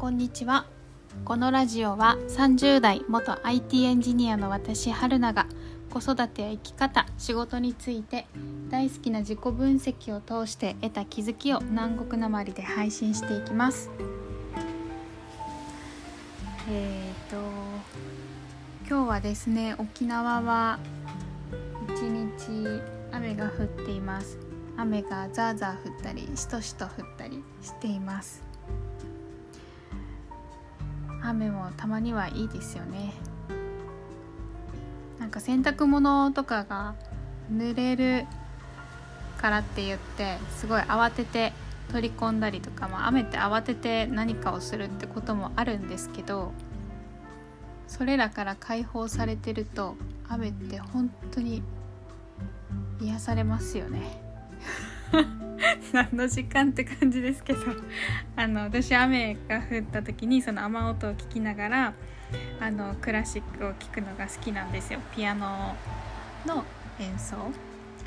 [0.00, 0.64] こんにちは。
[1.26, 5.46] このラジオは30代元 IT エンジニアの私春菜が
[5.90, 8.24] 子育てや生き方仕事について
[8.70, 13.90] 大好きな自己分析を通して得た気づきを南国なまりで配信していきます。
[16.70, 17.36] えっ、ー、と
[18.88, 20.78] 今日はですね沖縄は
[21.94, 22.80] 一日
[23.12, 24.38] 雨が降っています。
[24.78, 28.49] 雨がザーザー降ったりしとしと降ったりしています。
[31.22, 33.12] 雨もたまにはいいですよね。
[35.18, 36.94] なんか洗濯物とかが
[37.52, 38.26] 濡れる
[39.40, 41.52] からって言ってすごい慌てて
[41.92, 46.52] 取り込んだりとか、まあ、雨って慌てて何かをするってこともあるんですけど
[47.86, 49.96] それらから解放されてると
[50.28, 51.62] 雨って本当に
[53.00, 54.29] 癒されますよね。
[55.92, 57.60] 何の時間って感じですけど。
[58.36, 61.94] あの私雨が降った時にその雨音を聞きながら
[62.60, 65.00] あのクラシックを聴くのが好きなんですよ。
[65.14, 65.74] ピアノ
[66.46, 66.64] の
[66.98, 67.36] 演奏。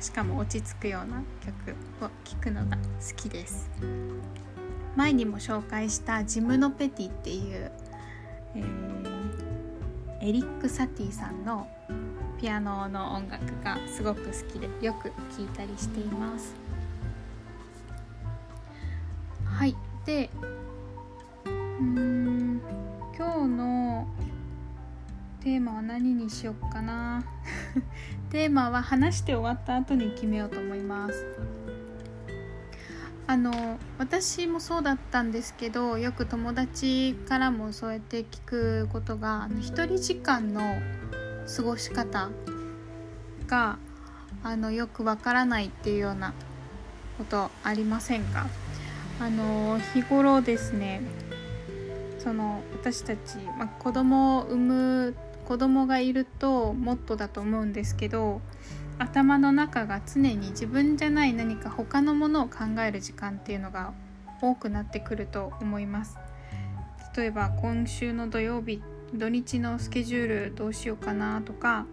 [0.00, 2.82] しかも落ち着くような曲を聴くのが好
[3.16, 3.70] きです。
[4.96, 7.70] 前にも紹介したジムノペティっていう、
[8.56, 11.68] えー、エリック・サティさんの
[12.40, 16.54] ピアノの音楽がすごく好きでよく聴いたりしています。
[19.60, 20.30] はいで
[21.44, 22.62] うん
[23.14, 24.08] 今日の
[25.42, 27.22] テーマは何にしよっかな。
[28.32, 31.26] テーマは話して終わった後に決めようと思います。
[33.26, 40.62] あの私もそうだったんですけどよく友達からもそうやって聞くことが一人時間の
[41.54, 42.30] 過ごし方
[43.46, 43.76] が
[44.42, 46.32] あのよくわからないっていうような
[47.18, 48.46] ことありませんか？
[49.20, 51.02] あの日頃ですね
[52.18, 55.14] その私たち、まあ、子供を産む
[55.44, 58.40] 子供がいるともっとだと思うんですけど
[58.98, 63.92] 頭の中が常に自分じゃない何か他のものを考える時間っていうのが
[64.40, 66.16] 多くなってくると思います。
[67.16, 71.86] 例えば今週の土曜日土日のスケジュールどうしようかなとか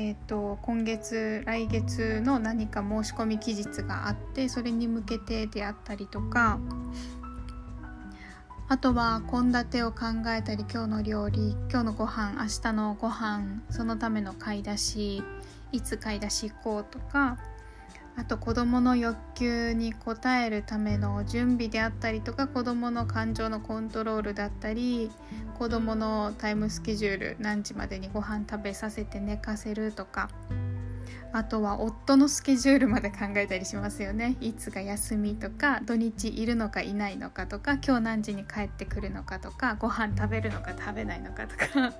[0.00, 6.60] えーと、今月来月の何か申し込み期日があってそれに向けてであったりとか
[8.68, 15.24] あとは献立を考えたり今日の料理今日のご飯明日のご飯そのための買い出し
[15.72, 17.36] いつ買い出し行こうとか
[18.18, 25.12] あと子どもの欲求に応えるための準備であったりとか子どもの感情のコントロールだったり
[25.56, 30.30] 子どものタイムスケジュール何時までにご飯食べさせて寝かせるとか
[31.32, 34.36] あとは夫のスケジュールまで考えたりしますよね。
[34.40, 41.92] いつが休みとか土日いるのかいないのかとか今日何時に帰ってくるのかとかご飯食べるのか食べないのかとか。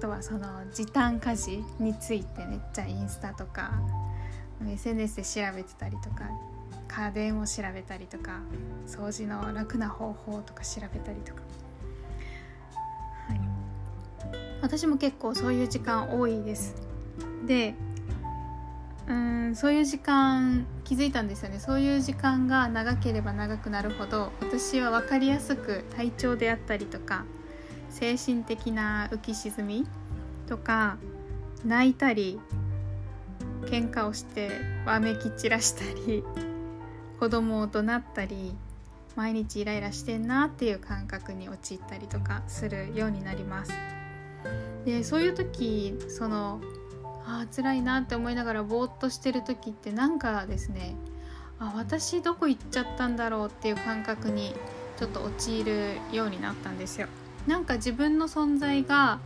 [0.00, 3.72] とはその時短家事についてめっちゃインスタとか
[4.66, 6.24] SNS で調べてたりとか
[6.88, 8.40] 家電を調べたりとか
[8.86, 11.42] 掃除の楽な方法とか調べたりとか、
[13.28, 13.40] はい、
[14.62, 16.74] 私も結構そういう時間多いです。
[17.46, 17.74] で
[19.06, 21.58] うんそういう時間気づいたんですよね。
[21.58, 27.24] そういう時間が長ければ長くなるほど私は分かりやすく体調であったりとか
[27.90, 29.86] 精神的な浮き沈み
[30.48, 30.96] とか
[31.64, 32.40] 泣いたり
[33.66, 34.50] 喧嘩をして
[34.86, 36.24] わめき散らしたり
[37.18, 38.54] 子供を怒鳴ったり
[39.16, 43.72] 毎日イライラしてんなっていう感覚に陥ったりとかするようになります。
[44.84, 46.60] でそういう時その
[47.26, 50.94] あ辛いなって思いながらぼーっとしてる時ってなんかですね
[51.58, 54.54] あ私どこ行っちゃったんだろうっていう感覚に
[54.96, 57.08] ちょっと陥るようになったんですよ。
[57.46, 59.20] なんか自分の存在が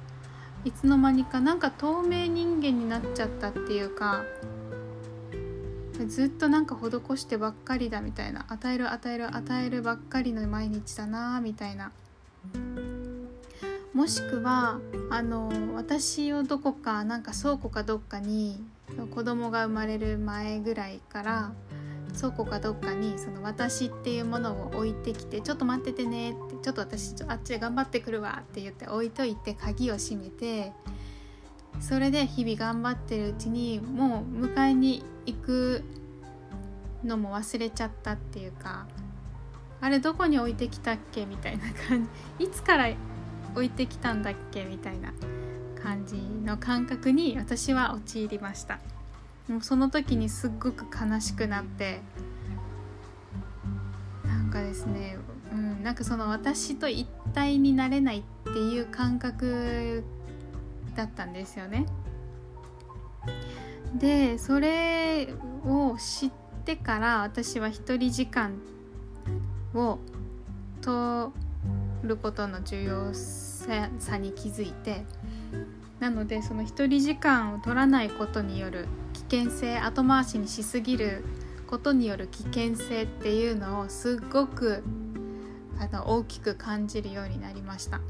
[0.64, 4.24] いつの間にかなんか透明人間になっちゃったっていうか
[6.08, 11.92] ずっとなんか施してばっかりだみたいな与える与える与えるばっかりの毎日だなみたいな。
[13.94, 18.60] もしくはあの私をどこかなんか倉庫かどっかに
[19.14, 21.52] 子供が生まれる前ぐらいから
[22.14, 30.72] 倉庫かどっかにその私っていうものを置いてきてちょっと待っててねってちょっと私あっちで頑張ってくるわって言って置いといて鍵を閉めて
[31.80, 35.84] それで日々頑張ってるうちにもう迎えに行く
[37.04, 38.86] のも忘れちゃったっていうか
[39.80, 42.08] あれどこに置いてきたっけみたいな感
[42.38, 42.44] じ。
[42.44, 42.88] いつから
[43.54, 45.12] 置いてきたんだっけみたいな
[45.80, 48.78] 感じの感覚に私は陥りました。
[49.48, 52.00] もうその時にすっごく悲しくなって
[54.24, 55.18] なんかですね、
[55.52, 60.02] うん、なんかその私と一体になれないっていう感覚
[60.94, 61.86] だったんですよね。
[63.94, 66.30] でそれを知っ
[66.64, 68.58] てから私は一人時間
[69.74, 69.98] を
[70.80, 71.32] 取
[72.02, 75.04] ることの重要さに気づいて
[76.04, 81.24] なのでその一人時間を取らないことによる危険性後回しにしすぎる
[81.66, 84.84] ことによる危険性っていうのをすっごく
[85.78, 88.02] あの大きく感じるようになりました。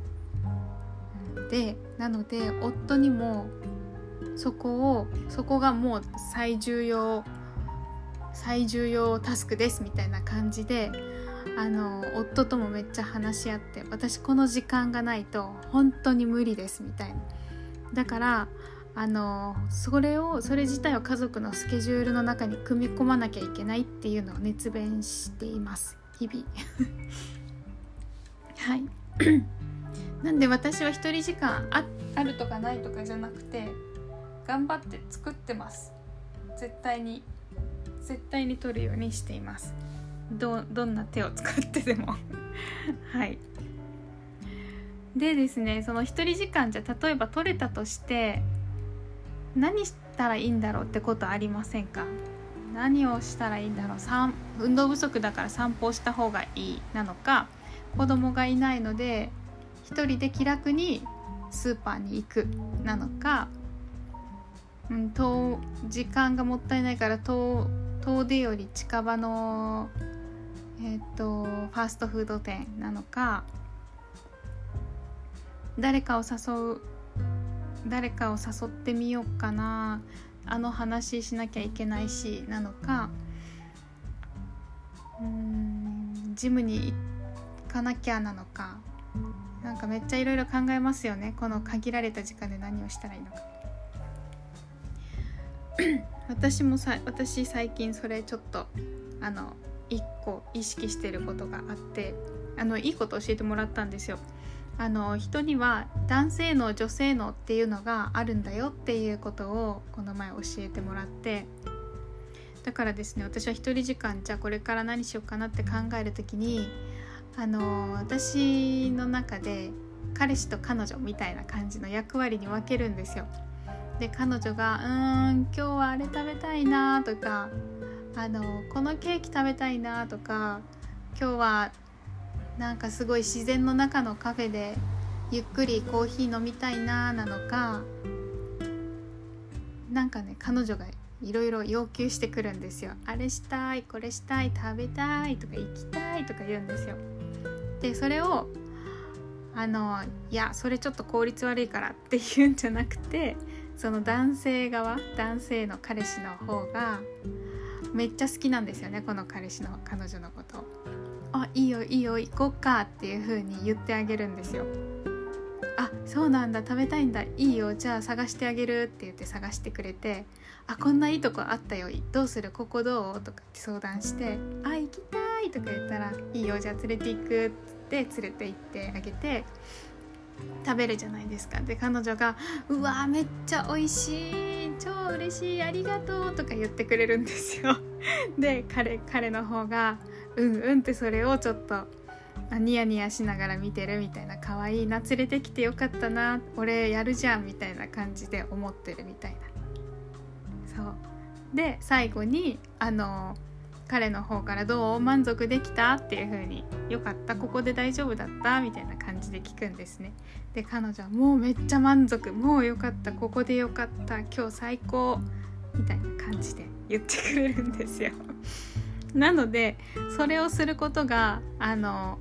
[1.52, 3.46] でなので夫にも
[4.35, 6.02] そこをそこがもう
[6.32, 7.23] 最重要
[8.32, 10.90] 最重要タスクですみたいな感じで
[11.56, 17.14] あの夫ともめっちゃ話し合って私この時間がないと本当に無理ですみたいな
[17.94, 18.49] だから
[18.96, 25.96] あのそれをそれ自体を家族のスケジュールの中に組み込まなきゃいけないっていうのを熱弁しています。
[26.19, 26.44] 日々。
[28.58, 28.85] はい。
[30.23, 33.69] なんで私は一人時間ああるとかないとかじゃなくて
[34.47, 35.93] 頑張って作ってます。
[36.58, 37.23] 絶対に。
[38.02, 39.75] 絶対に取るようにしています。
[40.31, 42.14] どどんな手を使ってでも。
[43.12, 43.38] はい。
[45.16, 48.43] でですねその1人時間じゃ例えば取れたとして
[49.55, 52.05] 何したらいいんだろうってことありませんか？
[52.75, 53.99] 何をしたらいいんだろう？
[54.58, 57.46] 運動不足だから散歩した方がいいなのか
[57.96, 59.31] 子供がいないので
[59.90, 61.02] 1人で気楽に
[61.50, 62.49] スーパーに行く
[62.82, 63.46] なのか、
[64.90, 67.69] うん、遠時間がもったいないから遠
[68.05, 69.88] 遠出より近場の
[70.82, 73.44] えっ、とファーストフード店なのか
[75.79, 76.81] 誰かを誘う
[77.88, 80.00] 誰かを誘ってみようかな
[80.47, 83.11] あの話しなきゃいけないしなのか
[85.21, 88.76] うんジムに行かなきゃなのか
[89.62, 93.37] なんかめっちゃいろいろ考えますよねこの限られた時間で何をしたらいいのか
[96.29, 98.67] 私もさ私最近それちょっと
[99.21, 99.55] あの
[99.88, 102.15] 一個意識してることがあって
[102.56, 104.19] あのいいこと教えてもらったんですよ。
[104.76, 111.47] あの人には男性脳女性脳っていうのがあるんだよっていうことをこの前教えてもらって
[112.65, 116.69] だからですね私は一人時間じゃあこれから何しようかなって考える時に
[117.37, 119.71] あの私の中で
[120.15, 123.26] 彼氏と彼女みたいな感じの役割に分けるんですよ。
[123.99, 127.49] で彼女が「うーん今日はあれ食べたいな」とか
[128.17, 130.61] あのこのケーキ食べたいなとか
[131.19, 131.73] 今日は
[132.59, 134.75] なんかすごい自然の中のカフェで
[135.31, 137.83] ゆっくりコーヒー飲みたいななのか
[139.91, 140.87] なんかね彼女が
[141.23, 142.93] いろいろ要求してくるんですよ。
[143.06, 146.97] あれしたいこれしたい食べたいとか行きたいとか言うんですよ。
[147.81, 148.49] でそれを
[149.55, 149.99] あの
[150.31, 153.37] いやそれちょっと効率悪いからって言うんじゃなくて
[153.77, 157.00] その男性側男性の彼氏の方が
[157.93, 161.04] めっちゃ好きなんですよねこの彼氏の彼女のこと。
[161.37, 164.65] あいいよいいよ行こうかっていう風に言ってあげるんですよ
[165.77, 167.23] あそうなんだ食べたいんだ。
[167.23, 170.25] いいよじゃあ探してあげるって言って探してくれて
[170.69, 171.88] あこんないいとこあったよ。
[172.12, 172.53] どうする？
[172.53, 173.21] ここどう？
[173.21, 177.50] とかって相談してあ行きたいとか言ったらいいよじゃあ連れて行くっ
[177.91, 179.45] て連れて行ってあげて
[180.64, 181.61] 食べるじゃないですか。
[181.61, 182.37] で彼女が
[182.71, 184.73] 「うわめっちゃ美味しい。
[184.79, 185.62] 超嬉しい。
[185.62, 187.76] ありがとう」とか言ってくれるんですよ。
[188.38, 189.99] で彼彼の方が
[190.37, 191.87] 「うんうん」ってそれをちょっと
[192.59, 199.38] ニヤニヤしながら見てるみたいな可愛いな連れてきてよかったな俺やるじゃんみたいな感じで思ってるみたいな。
[200.76, 200.95] そう。
[201.55, 203.37] で最後にあの
[203.87, 205.00] 彼の方からどう？
[205.00, 205.93] 満足できた？
[205.93, 207.37] っていう風によかった。
[207.37, 208.61] ここで大丈夫だった？
[208.61, 210.12] みたいな感じで聞くんですね。
[210.55, 212.33] で彼女はもうめっちゃ満足。
[212.33, 213.12] もうよかった。
[213.12, 214.21] ここでよかった。
[214.21, 215.21] 今日最高
[215.75, 218.11] みたいな感じで言ってくれるんですよ。
[219.18, 219.76] なので
[220.16, 222.18] それをすることがあの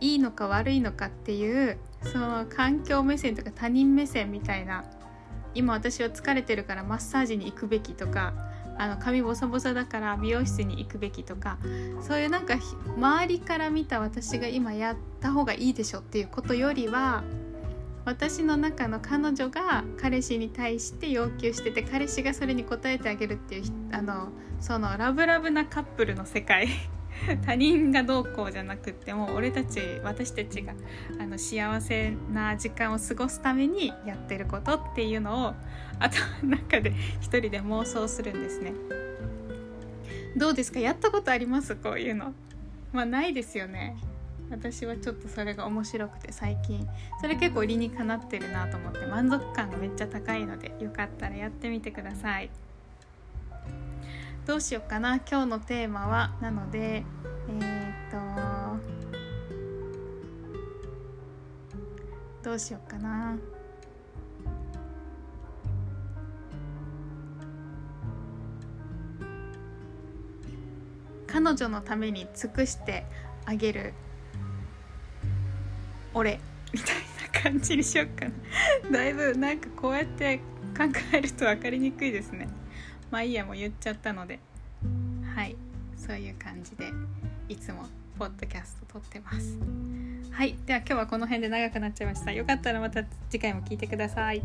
[0.00, 4.84] いいのか悪いのかっていうその環境目線とか他人目線みたいな
[5.54, 8.34] 今私は疲れてるからマッサージに行くべきとか
[8.78, 11.58] あの髪ボサボサだから美容室に行くべきとか
[12.00, 12.54] そういうなんか
[12.96, 17.22] 周りから見た私が今やった方がいいでしょっていうことよりは
[18.04, 24.30] 私の中の彼女が彼氏に対して要求してて彼氏がそれに応えてあげるっていうあの
[24.62, 26.68] そのラブラブなカップルの世界。
[27.44, 30.72] 他人がどうこうじゃなくってもう俺たち私たちが
[31.20, 35.54] あの幸せな時間を過ごすためにやってることっていうのを
[35.98, 38.72] 頭の中で一人で妄想するんですね。
[40.36, 40.80] どうですか？
[40.80, 41.76] やったことあります？
[41.76, 42.32] こういうの。
[42.92, 43.96] まあないですよね。
[44.50, 46.88] 私はちょっとそれが面白くて最近。
[47.20, 52.50] それ結構理にかなってるなと思って満足感がめっちゃ高いのでよかったらやってみてください。
[54.44, 55.16] どうしようかな？
[55.18, 57.04] 今日のテーマはなので
[57.48, 58.80] えー、っ
[62.42, 63.36] とどうしようかな？
[71.28, 73.06] 彼女のために尽くして
[73.46, 73.94] あげる
[76.12, 76.40] 俺
[76.72, 76.96] みたい
[77.32, 78.26] な感じにしよっか
[78.90, 78.98] な。
[78.98, 80.38] だいぶなんかこうやって
[80.76, 82.48] 考えると分かりにくいですね。
[83.12, 84.40] まあいいやもう言っちゃったので。
[85.36, 85.54] はい。
[85.98, 86.90] そういう感じで
[87.48, 87.86] いつも
[88.18, 89.58] ポッドキャスト撮ってます。
[90.30, 90.56] はい。
[90.64, 92.32] では今日はこの辺で長くなっちゃいました。
[92.32, 94.42] よかったらまた次回も聞いてください。